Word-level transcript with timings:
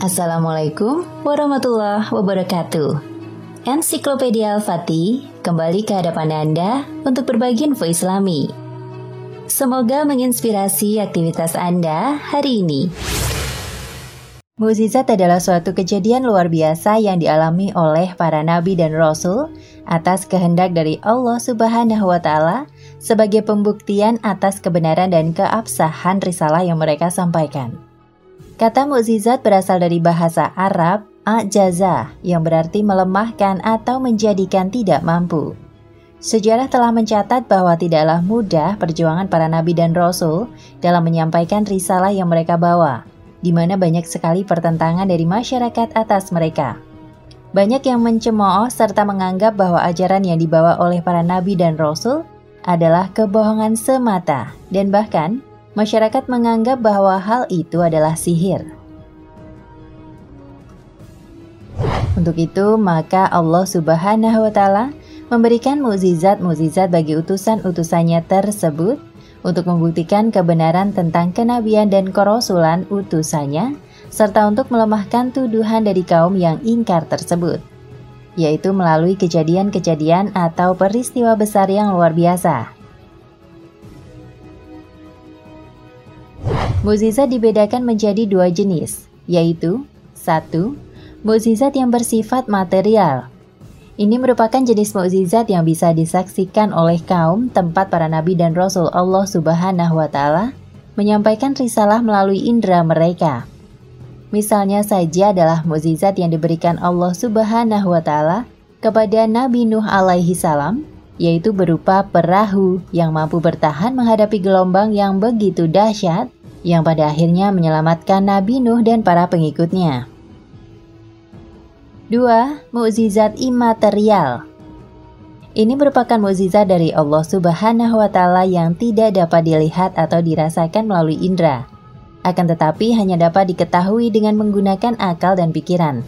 Assalamualaikum 0.00 1.04
warahmatullahi 1.28 2.08
wabarakatuh. 2.08 3.04
Ensiklopedia 3.68 4.56
Al-Fatih 4.56 5.28
kembali 5.44 5.84
ke 5.84 5.92
hadapan 5.92 6.32
Anda 6.32 6.88
untuk 7.04 7.28
berbagi 7.28 7.68
info 7.68 7.84
Islami. 7.84 8.48
Semoga 9.44 10.08
menginspirasi 10.08 11.04
aktivitas 11.04 11.52
Anda 11.52 12.16
hari 12.16 12.64
ini. 12.64 12.88
Mukjizat 14.56 15.04
adalah 15.12 15.36
suatu 15.36 15.76
kejadian 15.76 16.24
luar 16.24 16.48
biasa 16.48 16.96
yang 16.96 17.20
dialami 17.20 17.68
oleh 17.76 18.16
para 18.16 18.40
nabi 18.40 18.80
dan 18.80 18.96
rasul 18.96 19.52
atas 19.84 20.24
kehendak 20.24 20.72
dari 20.72 20.96
Allah 21.04 21.36
Subhanahu 21.36 22.08
wa 22.08 22.16
taala 22.24 22.64
sebagai 22.96 23.44
pembuktian 23.44 24.16
atas 24.24 24.64
kebenaran 24.64 25.12
dan 25.12 25.36
keabsahan 25.36 26.24
risalah 26.24 26.64
yang 26.64 26.80
mereka 26.80 27.12
sampaikan. 27.12 27.89
Kata 28.60 28.84
mukjizat 28.84 29.40
berasal 29.40 29.80
dari 29.80 30.04
bahasa 30.04 30.52
Arab 30.52 31.08
ajaza 31.24 32.12
yang 32.20 32.44
berarti 32.44 32.84
melemahkan 32.84 33.56
atau 33.64 33.96
menjadikan 34.04 34.68
tidak 34.68 35.00
mampu. 35.00 35.56
Sejarah 36.20 36.68
telah 36.68 36.92
mencatat 36.92 37.48
bahwa 37.48 37.72
tidaklah 37.80 38.20
mudah 38.20 38.76
perjuangan 38.76 39.32
para 39.32 39.48
nabi 39.48 39.72
dan 39.72 39.96
rasul 39.96 40.44
dalam 40.84 41.08
menyampaikan 41.08 41.64
risalah 41.64 42.12
yang 42.12 42.28
mereka 42.28 42.60
bawa, 42.60 43.08
di 43.40 43.48
mana 43.48 43.80
banyak 43.80 44.04
sekali 44.04 44.44
pertentangan 44.44 45.08
dari 45.08 45.24
masyarakat 45.24 45.96
atas 45.96 46.28
mereka. 46.28 46.76
Banyak 47.56 47.80
yang 47.88 48.04
mencemooh 48.04 48.68
serta 48.68 49.08
menganggap 49.08 49.56
bahwa 49.56 49.80
ajaran 49.88 50.20
yang 50.20 50.36
dibawa 50.36 50.76
oleh 50.76 51.00
para 51.00 51.24
nabi 51.24 51.56
dan 51.56 51.80
rasul 51.80 52.28
adalah 52.68 53.08
kebohongan 53.16 53.72
semata, 53.72 54.52
dan 54.68 54.92
bahkan 54.92 55.40
masyarakat 55.78 56.26
menganggap 56.26 56.82
bahwa 56.82 57.18
hal 57.18 57.46
itu 57.50 57.78
adalah 57.78 58.18
sihir. 58.18 58.66
Untuk 62.18 62.36
itu, 62.36 62.76
maka 62.76 63.30
Allah 63.30 63.64
Subhanahu 63.64 64.44
wa 64.44 64.52
Ta'ala 64.52 64.84
memberikan 65.30 65.78
mukjizat-mukjizat 65.80 66.90
bagi 66.90 67.16
utusan-utusannya 67.16 68.26
tersebut 68.26 68.98
untuk 69.40 69.64
membuktikan 69.64 70.28
kebenaran 70.28 70.92
tentang 70.92 71.32
kenabian 71.32 71.88
dan 71.88 72.12
kerasulan 72.12 72.84
utusannya, 72.92 73.78
serta 74.12 74.44
untuk 74.44 74.68
melemahkan 74.68 75.32
tuduhan 75.32 75.86
dari 75.86 76.04
kaum 76.04 76.36
yang 76.36 76.60
ingkar 76.60 77.08
tersebut, 77.08 77.62
yaitu 78.36 78.74
melalui 78.74 79.16
kejadian-kejadian 79.16 80.34
atau 80.36 80.76
peristiwa 80.76 81.38
besar 81.38 81.72
yang 81.72 81.94
luar 81.94 82.12
biasa. 82.12 82.79
Mukjizat 86.80 87.28
dibedakan 87.28 87.84
menjadi 87.84 88.24
dua 88.24 88.48
jenis, 88.48 89.04
yaitu 89.28 89.84
satu, 90.16 90.76
Mukjizat 91.20 91.76
yang 91.76 91.92
bersifat 91.92 92.48
material 92.48 93.28
ini 94.00 94.16
merupakan 94.16 94.64
jenis 94.64 94.96
mukjizat 94.96 95.52
yang 95.52 95.68
bisa 95.68 95.92
disaksikan 95.92 96.72
oleh 96.72 96.96
kaum 97.04 97.52
tempat 97.52 97.92
para 97.92 98.08
nabi 98.08 98.32
dan 98.32 98.56
rasul 98.56 98.88
Allah 98.96 99.28
Subhanahu 99.28 99.92
wa 99.92 100.08
taala 100.08 100.56
menyampaikan 100.96 101.52
risalah 101.52 102.00
melalui 102.00 102.40
indera 102.48 102.80
mereka. 102.80 103.44
Misalnya 104.32 104.80
saja 104.80 105.36
adalah 105.36 105.68
mukjizat 105.68 106.16
yang 106.16 106.32
diberikan 106.32 106.80
Allah 106.80 107.12
Subhanahu 107.12 107.92
wa 107.92 108.00
taala 108.00 108.48
kepada 108.80 109.28
Nabi 109.28 109.68
Nuh 109.68 109.84
alaihi 109.84 110.32
salam 110.32 110.88
yaitu 111.20 111.52
berupa 111.52 112.00
perahu 112.08 112.80
yang 112.96 113.12
mampu 113.12 113.36
bertahan 113.36 113.92
menghadapi 113.92 114.40
gelombang 114.40 114.96
yang 114.96 115.20
begitu 115.20 115.68
dahsyat 115.68 116.32
yang 116.60 116.84
pada 116.84 117.08
akhirnya 117.08 117.48
menyelamatkan 117.52 118.24
Nabi 118.28 118.60
Nuh 118.60 118.84
dan 118.84 119.00
para 119.00 119.28
pengikutnya. 119.28 120.08
2. 122.10 122.74
Mukjizat 122.74 123.38
imaterial 123.38 124.42
Ini 125.54 125.78
merupakan 125.78 126.18
mukjizat 126.18 126.66
dari 126.66 126.90
Allah 126.90 127.22
Subhanahu 127.22 128.02
wa 128.02 128.10
taala 128.10 128.42
yang 128.42 128.74
tidak 128.74 129.14
dapat 129.14 129.46
dilihat 129.46 129.94
atau 129.94 130.18
dirasakan 130.18 130.90
melalui 130.90 131.22
indera. 131.22 131.70
Akan 132.26 132.50
tetapi 132.50 132.98
hanya 132.98 133.14
dapat 133.14 133.54
diketahui 133.54 134.10
dengan 134.10 134.36
menggunakan 134.36 134.98
akal 134.98 135.38
dan 135.38 135.54
pikiran. 135.54 136.02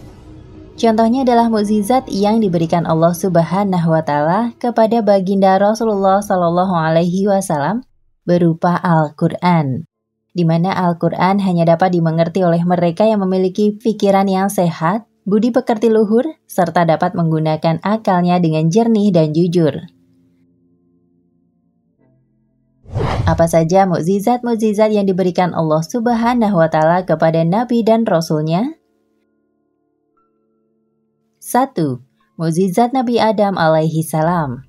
Contohnya 0.75 1.23
adalah 1.23 1.47
mukjizat 1.47 2.11
yang 2.11 2.43
diberikan 2.43 2.83
Allah 2.83 3.15
Subhanahu 3.15 3.87
wa 3.87 4.03
taala 4.03 4.51
kepada 4.59 4.99
baginda 4.99 5.55
Rasulullah 5.55 6.19
Shallallahu 6.19 6.75
alaihi 6.75 7.31
wasallam 7.31 7.87
berupa 8.27 8.75
Al-Qur'an 8.83 9.87
di 10.33 10.43
mana 10.43 10.73
Al-Quran 10.73 11.37
hanya 11.45 11.77
dapat 11.77 11.93
dimengerti 11.93 12.41
oleh 12.41 12.65
mereka 12.65 13.05
yang 13.05 13.21
memiliki 13.21 13.77
pikiran 13.77 14.25
yang 14.25 14.49
sehat 14.49 15.05
budi 15.29 15.53
pekerti 15.53 15.87
luhur, 15.93 16.25
serta 16.49 16.83
dapat 16.83 17.13
menggunakan 17.13 17.79
akalnya 17.85 18.41
dengan 18.41 18.67
jernih 18.67 19.13
dan 19.13 19.31
jujur. 19.31 19.87
Apa 23.23 23.47
saja 23.47 23.87
mukjizat-mukjizat 23.87 24.91
yang 24.91 25.07
diberikan 25.07 25.55
Allah 25.55 25.79
Subhanahu 25.79 26.59
wa 26.59 26.67
taala 26.67 27.07
kepada 27.07 27.47
nabi 27.47 27.79
dan 27.79 28.03
rasulnya? 28.03 28.75
1. 31.39 31.75
Mukjizat 32.35 32.91
Nabi 32.91 33.21
Adam 33.23 33.55
alaihi 33.55 34.03
salam. 34.03 34.67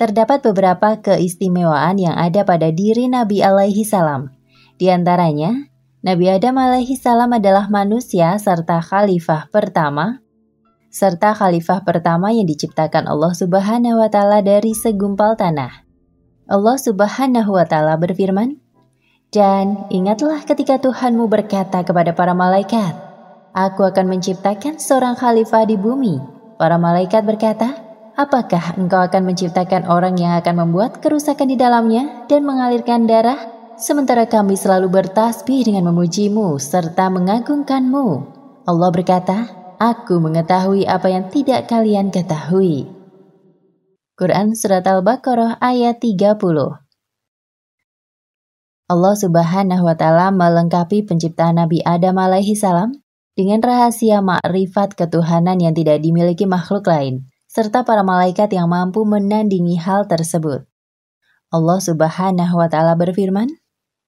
Terdapat 0.00 0.40
beberapa 0.40 1.00
keistimewaan 1.00 2.00
yang 2.00 2.16
ada 2.16 2.48
pada 2.48 2.72
diri 2.72 3.12
Nabi 3.12 3.44
alaihi 3.44 3.84
salam. 3.84 4.32
Di 4.74 4.90
antaranya, 4.90 5.70
Nabi 6.02 6.28
Adam 6.28 6.58
alaihi 6.58 6.98
salam 6.98 7.30
adalah 7.32 7.70
manusia 7.70 8.36
serta 8.36 8.82
khalifah 8.82 9.48
pertama 9.48 10.24
serta 10.94 11.34
khalifah 11.34 11.82
pertama 11.82 12.30
yang 12.30 12.46
diciptakan 12.46 13.10
Allah 13.10 13.34
Subhanahu 13.34 13.98
wa 13.98 14.06
taala 14.06 14.46
dari 14.46 14.78
segumpal 14.78 15.34
tanah. 15.34 15.82
Allah 16.46 16.76
Subhanahu 16.78 17.50
wa 17.50 17.66
taala 17.66 17.98
berfirman, 17.98 18.62
"Dan 19.34 19.90
ingatlah 19.90 20.46
ketika 20.46 20.78
Tuhanmu 20.78 21.26
berkata 21.26 21.82
kepada 21.82 22.14
para 22.14 22.30
malaikat, 22.30 22.94
Aku 23.54 23.86
akan 23.86 24.06
menciptakan 24.06 24.78
seorang 24.78 25.18
khalifah 25.18 25.66
di 25.66 25.74
bumi." 25.74 26.22
Para 26.62 26.78
malaikat 26.78 27.26
berkata, 27.26 27.74
"Apakah 28.14 28.78
engkau 28.78 29.02
akan 29.02 29.26
menciptakan 29.26 29.90
orang 29.90 30.14
yang 30.14 30.38
akan 30.38 30.62
membuat 30.62 31.02
kerusakan 31.02 31.50
di 31.50 31.58
dalamnya 31.58 32.26
dan 32.30 32.46
mengalirkan 32.46 33.10
darah?" 33.10 33.53
Sementara 33.74 34.30
kami 34.30 34.54
selalu 34.54 34.86
bertasbih 34.86 35.66
dengan 35.66 35.90
memujimu 35.90 36.62
serta 36.62 37.10
mengagungkanmu. 37.10 38.06
Allah 38.70 38.90
berkata, 38.94 39.50
Aku 39.82 40.22
mengetahui 40.22 40.86
apa 40.86 41.10
yang 41.10 41.26
tidak 41.26 41.66
kalian 41.66 42.14
ketahui. 42.14 42.86
Quran 44.14 44.54
Surat 44.54 44.86
Al-Baqarah 44.86 45.58
ayat 45.58 45.98
30 45.98 46.38
Allah 48.86 49.14
subhanahu 49.18 49.82
wa 49.90 49.96
ta'ala 49.98 50.30
melengkapi 50.30 51.02
penciptaan 51.02 51.58
Nabi 51.58 51.82
Adam 51.82 52.14
alaihi 52.22 52.54
salam 52.54 52.94
dengan 53.34 53.58
rahasia 53.58 54.22
makrifat 54.22 54.94
ketuhanan 54.94 55.58
yang 55.58 55.74
tidak 55.74 55.98
dimiliki 55.98 56.46
makhluk 56.46 56.86
lain, 56.86 57.26
serta 57.50 57.82
para 57.82 58.06
malaikat 58.06 58.54
yang 58.54 58.70
mampu 58.70 59.02
menandingi 59.02 59.82
hal 59.82 60.06
tersebut. 60.06 60.62
Allah 61.50 61.78
subhanahu 61.82 62.54
wa 62.54 62.70
ta'ala 62.70 62.94
berfirman, 62.94 63.63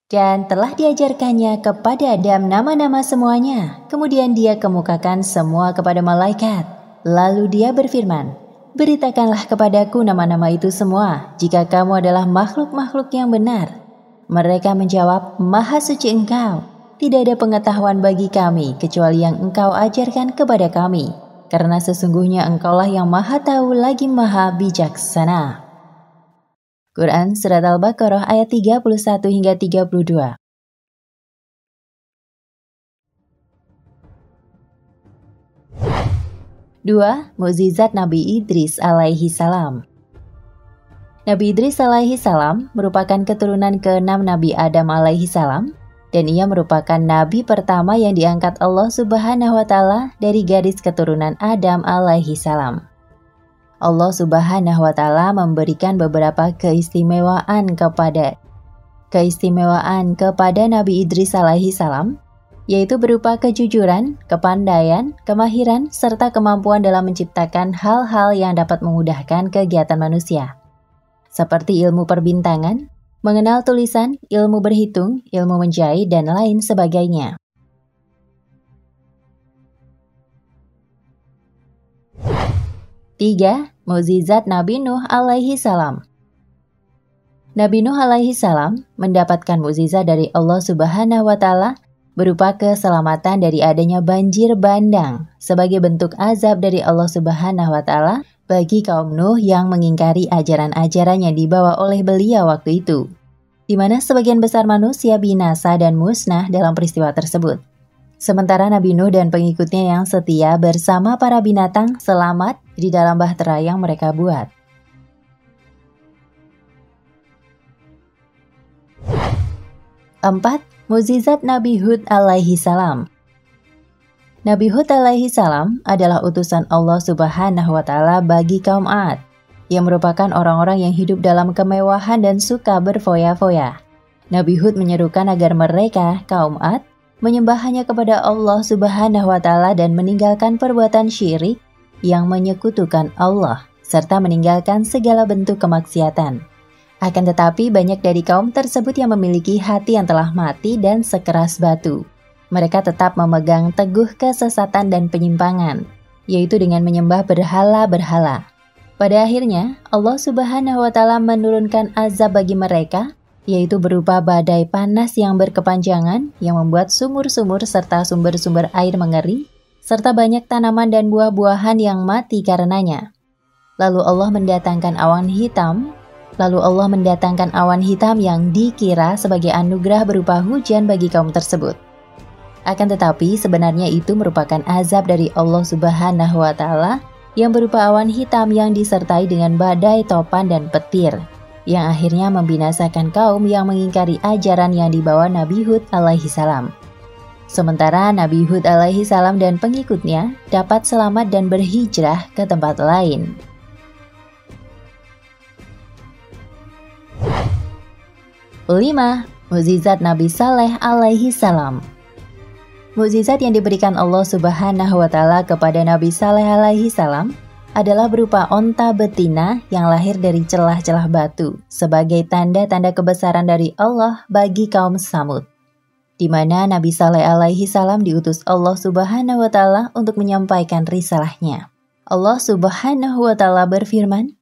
dan 0.06 0.46
telah 0.46 0.70
diajarkannya 0.70 1.58
kepada 1.66 2.14
Adam 2.14 2.46
nama-nama 2.46 3.02
semuanya. 3.02 3.82
Kemudian 3.90 4.38
dia 4.38 4.54
kemukakan 4.54 5.26
semua 5.26 5.74
kepada 5.74 5.98
malaikat. 5.98 6.62
Lalu 7.02 7.50
dia 7.50 7.74
berfirman, 7.74 8.38
Beritakanlah 8.76 9.48
kepadaku 9.48 10.04
nama-nama 10.04 10.52
itu 10.52 10.68
semua, 10.68 11.32
jika 11.40 11.64
kamu 11.64 12.04
adalah 12.04 12.28
makhluk-makhluk 12.28 13.08
yang 13.16 13.32
benar. 13.32 13.72
Mereka 14.28 14.76
menjawab, 14.76 15.40
Maha 15.40 15.80
suci 15.80 16.12
engkau. 16.12 16.60
Tidak 17.00 17.24
ada 17.24 17.34
pengetahuan 17.40 18.04
bagi 18.04 18.28
kami, 18.28 18.76
kecuali 18.76 19.24
yang 19.24 19.40
engkau 19.40 19.72
ajarkan 19.72 20.36
kepada 20.36 20.68
kami. 20.68 21.08
Karena 21.48 21.80
sesungguhnya 21.80 22.44
engkaulah 22.46 22.88
yang 22.88 23.06
maha 23.06 23.38
tahu 23.38 23.72
lagi 23.72 24.10
maha 24.10 24.52
bijaksana. 24.56 25.65
Quran 26.96 27.36
Surat 27.36 27.60
Al-Baqarah 27.60 28.24
ayat 28.24 28.48
31 28.56 28.80
hingga 29.28 29.52
32. 29.60 30.40
Dua, 36.80 37.12
mukjizat 37.36 37.92
Nabi 37.92 38.40
Idris 38.40 38.80
alaihi 38.80 39.28
salam. 39.28 39.84
Nabi 41.28 41.52
Idris 41.52 41.84
alaihi 41.84 42.16
salam 42.16 42.72
merupakan 42.72 43.20
keturunan 43.28 43.76
keenam 43.76 44.24
Nabi 44.24 44.56
Adam 44.56 44.88
alaihi 44.88 45.28
salam 45.28 45.76
dan 46.16 46.32
ia 46.32 46.48
merupakan 46.48 46.96
nabi 46.96 47.44
pertama 47.44 48.00
yang 48.00 48.16
diangkat 48.16 48.56
Allah 48.56 48.88
Subhanahu 48.88 49.60
wa 49.60 49.68
taala 49.68 50.16
dari 50.16 50.40
garis 50.48 50.80
keturunan 50.80 51.36
Adam 51.44 51.84
alaihi 51.84 52.32
salam. 52.32 52.95
Allah 53.86 54.10
Subhanahu 54.10 54.82
wa 54.82 54.90
taala 54.90 55.30
memberikan 55.30 55.94
beberapa 55.94 56.50
keistimewaan 56.58 57.78
kepada 57.78 58.34
keistimewaan 59.14 60.18
kepada 60.18 60.66
Nabi 60.66 61.06
Idris 61.06 61.38
alaihi 61.38 61.70
salam 61.70 62.18
yaitu 62.66 62.98
berupa 62.98 63.38
kejujuran, 63.38 64.18
kepandaian, 64.26 65.14
kemahiran, 65.22 65.86
serta 65.94 66.34
kemampuan 66.34 66.82
dalam 66.82 67.06
menciptakan 67.06 67.70
hal-hal 67.70 68.34
yang 68.34 68.58
dapat 68.58 68.82
memudahkan 68.82 69.54
kegiatan 69.54 69.94
manusia. 69.94 70.58
Seperti 71.30 71.78
ilmu 71.86 72.10
perbintangan, 72.10 72.90
mengenal 73.22 73.62
tulisan, 73.62 74.18
ilmu 74.34 74.58
berhitung, 74.58 75.22
ilmu 75.30 75.62
menjahit, 75.62 76.10
dan 76.10 76.26
lain 76.26 76.58
sebagainya. 76.58 77.38
Tiga, 83.14 83.75
mukjizat 83.86 84.50
Nabi 84.50 84.82
Nuh 84.82 84.98
alaihi 85.06 85.54
salam. 85.54 86.02
Nabi 87.54 87.86
Nuh 87.86 87.94
alaihi 87.94 88.34
salam 88.34 88.82
mendapatkan 88.98 89.62
mukjizat 89.62 90.10
dari 90.10 90.28
Allah 90.34 90.58
Subhanahu 90.58 91.30
wa 91.30 91.38
taala 91.38 91.78
berupa 92.18 92.58
keselamatan 92.58 93.46
dari 93.46 93.62
adanya 93.62 94.02
banjir 94.02 94.58
bandang 94.58 95.30
sebagai 95.38 95.78
bentuk 95.78 96.18
azab 96.18 96.58
dari 96.58 96.82
Allah 96.82 97.06
Subhanahu 97.06 97.70
wa 97.70 97.82
taala 97.86 98.26
bagi 98.50 98.82
kaum 98.82 99.14
Nuh 99.14 99.38
yang 99.38 99.70
mengingkari 99.70 100.26
ajaran-ajaran 100.34 101.22
yang 101.22 101.38
dibawa 101.38 101.78
oleh 101.78 102.02
beliau 102.02 102.50
waktu 102.50 102.82
itu, 102.82 103.06
di 103.70 103.78
mana 103.78 104.02
sebagian 104.02 104.42
besar 104.42 104.66
manusia 104.66 105.14
binasa 105.22 105.78
dan 105.78 105.94
musnah 105.94 106.50
dalam 106.50 106.74
peristiwa 106.74 107.14
tersebut. 107.14 107.75
Sementara 108.16 108.72
Nabi 108.72 108.96
Nuh 108.96 109.12
dan 109.12 109.28
pengikutnya 109.28 109.92
yang 109.92 110.04
setia 110.08 110.56
bersama 110.56 111.20
para 111.20 111.44
binatang 111.44 112.00
selamat 112.00 112.56
di 112.72 112.88
dalam 112.88 113.20
bahtera 113.20 113.60
yang 113.60 113.76
mereka 113.76 114.16
buat. 114.16 114.48
Empat, 120.24 120.64
Muzizat 120.88 121.44
Nabi 121.44 121.76
Hud 121.76 122.08
alaihi 122.08 122.56
salam 122.56 123.10
Nabi 124.48 124.72
Hud 124.72 124.88
alaihi 124.88 125.28
salam 125.28 125.84
adalah 125.84 126.24
utusan 126.24 126.64
Allah 126.72 127.02
subhanahu 127.02 127.74
wa 127.74 127.84
ta'ala 127.84 128.24
bagi 128.24 128.64
kaum 128.64 128.88
Ad, 128.88 129.20
yang 129.68 129.84
merupakan 129.84 130.32
orang-orang 130.32 130.88
yang 130.88 130.94
hidup 130.94 131.20
dalam 131.20 131.52
kemewahan 131.52 132.24
dan 132.24 132.40
suka 132.40 132.80
berfoya-foya. 132.80 133.76
Nabi 134.32 134.56
Hud 134.56 134.78
menyerukan 134.78 135.26
agar 135.28 135.52
mereka, 135.52 136.22
kaum 136.30 136.56
Ad, 136.62 136.86
menyembah 137.24 137.56
hanya 137.64 137.88
kepada 137.88 138.20
Allah 138.20 138.60
subhanahu 138.60 139.32
wa 139.32 139.40
ta'ala 139.40 139.72
dan 139.72 139.96
meninggalkan 139.96 140.60
perbuatan 140.60 141.08
syirik 141.08 141.56
yang 142.04 142.28
menyekutukan 142.28 143.08
Allah, 143.16 143.64
serta 143.80 144.20
meninggalkan 144.20 144.84
segala 144.84 145.24
bentuk 145.24 145.56
kemaksiatan. 145.56 146.44
Akan 147.00 147.24
tetapi 147.28 147.68
banyak 147.68 148.00
dari 148.00 148.24
kaum 148.24 148.52
tersebut 148.52 148.96
yang 148.96 149.12
memiliki 149.12 149.60
hati 149.60 150.00
yang 150.00 150.08
telah 150.08 150.32
mati 150.32 150.80
dan 150.80 151.04
sekeras 151.04 151.60
batu. 151.60 152.04
Mereka 152.48 152.84
tetap 152.84 153.20
memegang 153.20 153.72
teguh 153.72 154.16
kesesatan 154.16 154.88
dan 154.88 155.12
penyimpangan, 155.12 155.84
yaitu 156.24 156.56
dengan 156.56 156.80
menyembah 156.84 157.26
berhala-berhala. 157.28 158.48
Pada 158.96 159.28
akhirnya, 159.28 159.76
Allah 159.92 160.16
Subhanahu 160.16 160.80
wa 160.80 160.88
taala 160.88 161.20
menurunkan 161.20 161.92
azab 162.00 162.40
bagi 162.40 162.56
mereka, 162.56 163.12
yaitu 163.46 163.78
berupa 163.78 164.18
badai 164.18 164.66
panas 164.66 165.14
yang 165.14 165.38
berkepanjangan 165.38 166.34
yang 166.42 166.58
membuat 166.58 166.90
sumur-sumur 166.90 167.62
serta 167.62 168.02
sumber-sumber 168.02 168.68
air 168.74 168.98
mengering, 168.98 169.46
serta 169.80 170.10
banyak 170.10 170.50
tanaman 170.50 170.90
dan 170.90 171.08
buah-buahan 171.08 171.78
yang 171.78 172.02
mati 172.02 172.42
karenanya. 172.42 173.14
Lalu 173.78 174.02
Allah 174.02 174.28
mendatangkan 174.34 174.98
awan 174.98 175.30
hitam 175.30 175.94
Lalu 176.36 176.60
Allah 176.60 176.86
mendatangkan 176.92 177.56
awan 177.56 177.80
hitam 177.80 178.20
yang 178.20 178.52
dikira 178.52 179.16
sebagai 179.16 179.48
anugerah 179.56 180.04
berupa 180.04 180.44
hujan 180.44 180.84
bagi 180.84 181.08
kaum 181.08 181.32
tersebut. 181.32 181.72
Akan 182.68 182.92
tetapi 182.92 183.40
sebenarnya 183.40 183.88
itu 183.88 184.12
merupakan 184.12 184.60
azab 184.68 185.08
dari 185.08 185.32
Allah 185.32 185.64
Subhanahu 185.64 186.36
wa 186.36 186.52
taala 186.52 187.00
yang 187.38 187.56
berupa 187.56 187.88
awan 187.88 188.10
hitam 188.10 188.52
yang 188.52 188.76
disertai 188.76 189.24
dengan 189.24 189.56
badai 189.56 190.04
topan 190.04 190.50
dan 190.52 190.68
petir 190.68 191.16
yang 191.66 191.90
akhirnya 191.90 192.30
membinasakan 192.30 193.10
kaum 193.10 193.44
yang 193.44 193.66
mengingkari 193.66 194.16
ajaran 194.22 194.72
yang 194.72 194.94
dibawa 194.94 195.26
Nabi 195.26 195.66
Hud 195.66 195.82
alaihi 195.90 196.30
salam. 196.30 196.70
Sementara 197.50 198.10
Nabi 198.14 198.46
Hud 198.46 198.66
alaihi 198.66 199.06
salam 199.06 199.38
dan 199.38 199.58
pengikutnya 199.58 200.34
dapat 200.50 200.86
selamat 200.86 201.30
dan 201.30 201.46
berhijrah 201.46 202.30
ke 202.34 202.46
tempat 202.46 202.78
lain. 202.78 203.34
5. 208.66 208.74
Mukjizat 209.46 210.02
Nabi 210.02 210.26
Saleh 210.26 210.74
alaihi 210.82 211.30
salam 211.30 211.78
Mukjizat 212.98 213.38
yang 213.38 213.54
diberikan 213.54 213.94
Allah 213.94 214.26
Subhanahu 214.26 214.98
wa 214.98 215.06
taala 215.06 215.46
kepada 215.46 215.86
Nabi 215.86 216.10
Saleh 216.10 216.42
alaihi 216.42 216.90
salam 216.90 217.30
adalah 217.76 218.08
berupa 218.08 218.48
onta 218.48 218.96
betina 218.96 219.60
yang 219.68 219.92
lahir 219.92 220.16
dari 220.16 220.40
celah-celah 220.48 221.12
batu 221.12 221.60
sebagai 221.68 222.24
tanda-tanda 222.24 222.96
kebesaran 222.96 223.44
dari 223.44 223.76
Allah 223.76 224.24
bagi 224.32 224.64
kaum 224.72 224.96
Samud. 224.96 225.44
Di 226.16 226.32
mana 226.32 226.64
Nabi 226.64 226.88
Saleh 226.88 227.20
alaihi 227.20 227.68
salam 227.68 228.00
diutus 228.00 228.40
Allah 228.48 228.72
Subhanahu 228.72 229.44
wa 229.44 229.52
taala 229.52 229.92
untuk 229.92 230.16
menyampaikan 230.16 230.88
risalahnya. 230.88 231.68
Allah 232.08 232.40
Subhanahu 232.40 233.28
wa 233.28 233.36
taala 233.36 233.68
berfirman, 233.68 234.32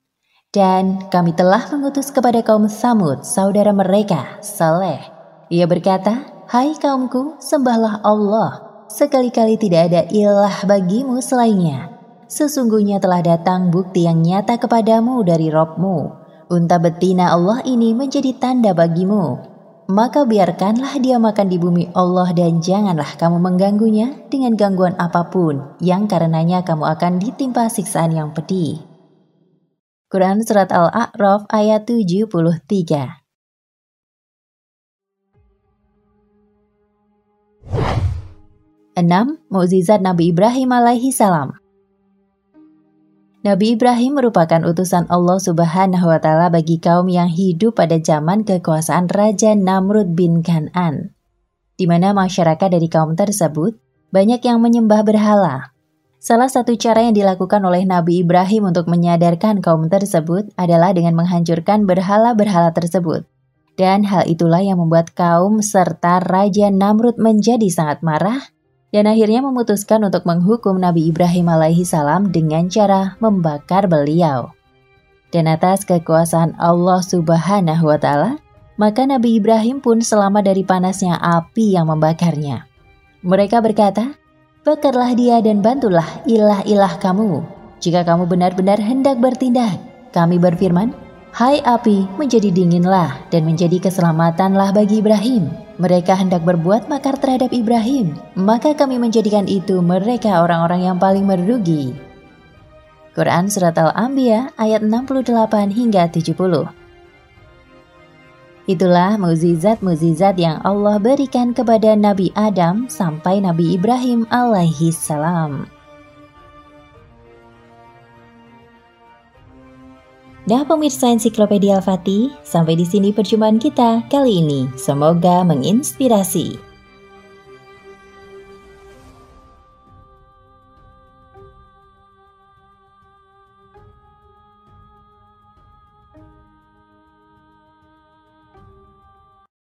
dan 0.54 1.02
kami 1.10 1.34
telah 1.34 1.66
mengutus 1.74 2.14
kepada 2.14 2.38
kaum 2.46 2.70
Samud, 2.70 3.26
saudara 3.26 3.74
mereka, 3.74 4.38
Saleh. 4.38 5.02
Ia 5.50 5.66
berkata, 5.66 6.30
Hai 6.46 6.78
kaumku, 6.78 7.42
sembahlah 7.42 8.06
Allah. 8.06 8.62
Sekali-kali 8.86 9.58
tidak 9.58 9.90
ada 9.90 10.06
ilah 10.14 10.54
bagimu 10.62 11.18
selainnya. 11.18 11.93
Sesungguhnya 12.24 13.00
telah 13.00 13.20
datang 13.20 13.68
bukti 13.68 14.08
yang 14.08 14.24
nyata 14.24 14.56
kepadamu 14.56 15.20
dari 15.24 15.52
Robmu. 15.52 16.24
Unta 16.48 16.80
betina 16.80 17.32
Allah 17.32 17.60
ini 17.64 17.92
menjadi 17.92 18.32
tanda 18.36 18.72
bagimu. 18.72 19.54
Maka 19.84 20.24
biarkanlah 20.24 20.96
dia 20.96 21.20
makan 21.20 21.52
di 21.52 21.60
bumi 21.60 21.92
Allah 21.92 22.32
dan 22.32 22.64
janganlah 22.64 23.20
kamu 23.20 23.36
mengganggunya 23.36 24.16
dengan 24.32 24.56
gangguan 24.56 24.96
apa 24.96 25.28
pun 25.28 25.76
yang 25.84 26.08
karenanya 26.08 26.64
kamu 26.64 26.88
akan 26.88 27.20
ditimpa 27.20 27.68
siksaan 27.68 28.16
yang 28.16 28.32
pedih. 28.32 28.80
Quran 30.08 30.40
Surat 30.40 30.72
Al-A'raf 30.72 31.44
ayat 31.52 31.84
73 31.84 33.24
Enam, 38.94 39.42
Mukjizat 39.50 40.00
Nabi 40.00 40.30
Ibrahim 40.30 40.70
alaihi 40.70 41.10
salam. 41.10 41.63
Nabi 43.44 43.76
Ibrahim 43.76 44.16
merupakan 44.16 44.64
utusan 44.64 45.04
Allah 45.12 45.36
Subhanahu 45.36 46.08
wa 46.08 46.16
taala 46.16 46.48
bagi 46.48 46.80
kaum 46.80 47.12
yang 47.12 47.28
hidup 47.28 47.76
pada 47.76 48.00
zaman 48.00 48.40
kekuasaan 48.40 49.12
Raja 49.12 49.52
Namrud 49.52 50.16
bin 50.16 50.40
Kan'an, 50.40 51.12
di 51.76 51.84
mana 51.84 52.16
masyarakat 52.16 52.72
dari 52.72 52.88
kaum 52.88 53.12
tersebut 53.12 53.76
banyak 54.08 54.40
yang 54.48 54.64
menyembah 54.64 55.04
berhala, 55.04 55.74
Salah 56.24 56.48
satu 56.48 56.72
cara 56.80 57.04
yang 57.04 57.12
dilakukan 57.12 57.60
oleh 57.68 57.84
Nabi 57.84 58.24
Ibrahim 58.24 58.72
untuk 58.72 58.88
menyadarkan 58.88 59.60
kaum 59.60 59.92
tersebut 59.92 60.56
adalah 60.56 60.96
dengan 60.96 61.12
menghancurkan 61.20 61.84
berhala-berhala 61.84 62.72
tersebut. 62.72 63.28
Dan 63.76 64.08
hal 64.08 64.24
itulah 64.24 64.64
yang 64.64 64.80
membuat 64.80 65.12
kaum 65.12 65.60
serta 65.60 66.24
Raja 66.24 66.72
Namrud 66.72 67.20
menjadi 67.20 67.68
sangat 67.68 68.00
marah 68.00 68.40
dan 68.94 69.10
akhirnya 69.10 69.42
memutuskan 69.42 70.06
untuk 70.06 70.22
menghukum 70.22 70.78
Nabi 70.78 71.10
Ibrahim 71.10 71.50
alaihi 71.50 71.82
salam 71.82 72.30
dengan 72.30 72.70
cara 72.70 73.18
membakar 73.18 73.90
beliau. 73.90 74.54
Dan 75.34 75.50
atas 75.50 75.82
kekuasaan 75.82 76.54
Allah 76.62 77.02
subhanahu 77.02 77.90
wa 77.90 77.98
ta'ala, 77.98 78.38
maka 78.78 79.02
Nabi 79.02 79.42
Ibrahim 79.42 79.82
pun 79.82 79.98
selamat 79.98 80.46
dari 80.46 80.62
panasnya 80.62 81.18
api 81.18 81.74
yang 81.74 81.90
membakarnya. 81.90 82.70
Mereka 83.26 83.58
berkata, 83.58 84.14
Bakarlah 84.62 85.10
dia 85.18 85.42
dan 85.42 85.58
bantulah 85.58 86.06
ilah-ilah 86.24 86.94
kamu. 87.02 87.42
Jika 87.82 88.06
kamu 88.06 88.30
benar-benar 88.30 88.78
hendak 88.78 89.18
bertindak, 89.18 89.74
kami 90.14 90.38
berfirman, 90.38 90.94
Hai 91.34 91.58
api, 91.66 92.06
menjadi 92.14 92.54
dinginlah 92.54 93.26
dan 93.34 93.42
menjadi 93.42 93.82
keselamatanlah 93.82 94.70
bagi 94.70 95.02
Ibrahim. 95.02 95.63
Mereka 95.74 96.14
hendak 96.14 96.46
berbuat 96.46 96.86
makar 96.86 97.18
terhadap 97.18 97.50
Ibrahim, 97.50 98.14
maka 98.38 98.78
kami 98.78 98.94
menjadikan 99.02 99.50
itu 99.50 99.82
mereka 99.82 100.38
orang-orang 100.38 100.86
yang 100.86 100.98
paling 101.02 101.26
merugi. 101.26 101.90
Quran 103.14 103.50
Surat 103.50 103.74
Al-Anbiya 103.74 104.54
ayat 104.54 104.86
68 104.86 105.34
hingga 105.74 106.06
70 106.10 106.84
Itulah 108.64 109.20
mukjizat-mukjizat 109.20 110.40
yang 110.40 110.56
Allah 110.64 110.96
berikan 110.96 111.52
kepada 111.52 111.92
Nabi 111.98 112.32
Adam 112.32 112.88
sampai 112.88 113.42
Nabi 113.42 113.76
Ibrahim 113.76 114.24
alaihi 114.32 114.88
salam. 114.88 115.73
Dah 120.44 120.60
pemirsa 120.60 121.08
ensiklopedia 121.08 121.80
Al-Fatih, 121.80 122.28
sampai 122.44 122.76
di 122.76 122.84
sini 122.84 123.16
perjumpaan 123.16 123.56
kita 123.56 124.04
kali 124.12 124.44
ini. 124.44 124.68
Semoga 124.76 125.40
menginspirasi. 125.40 126.73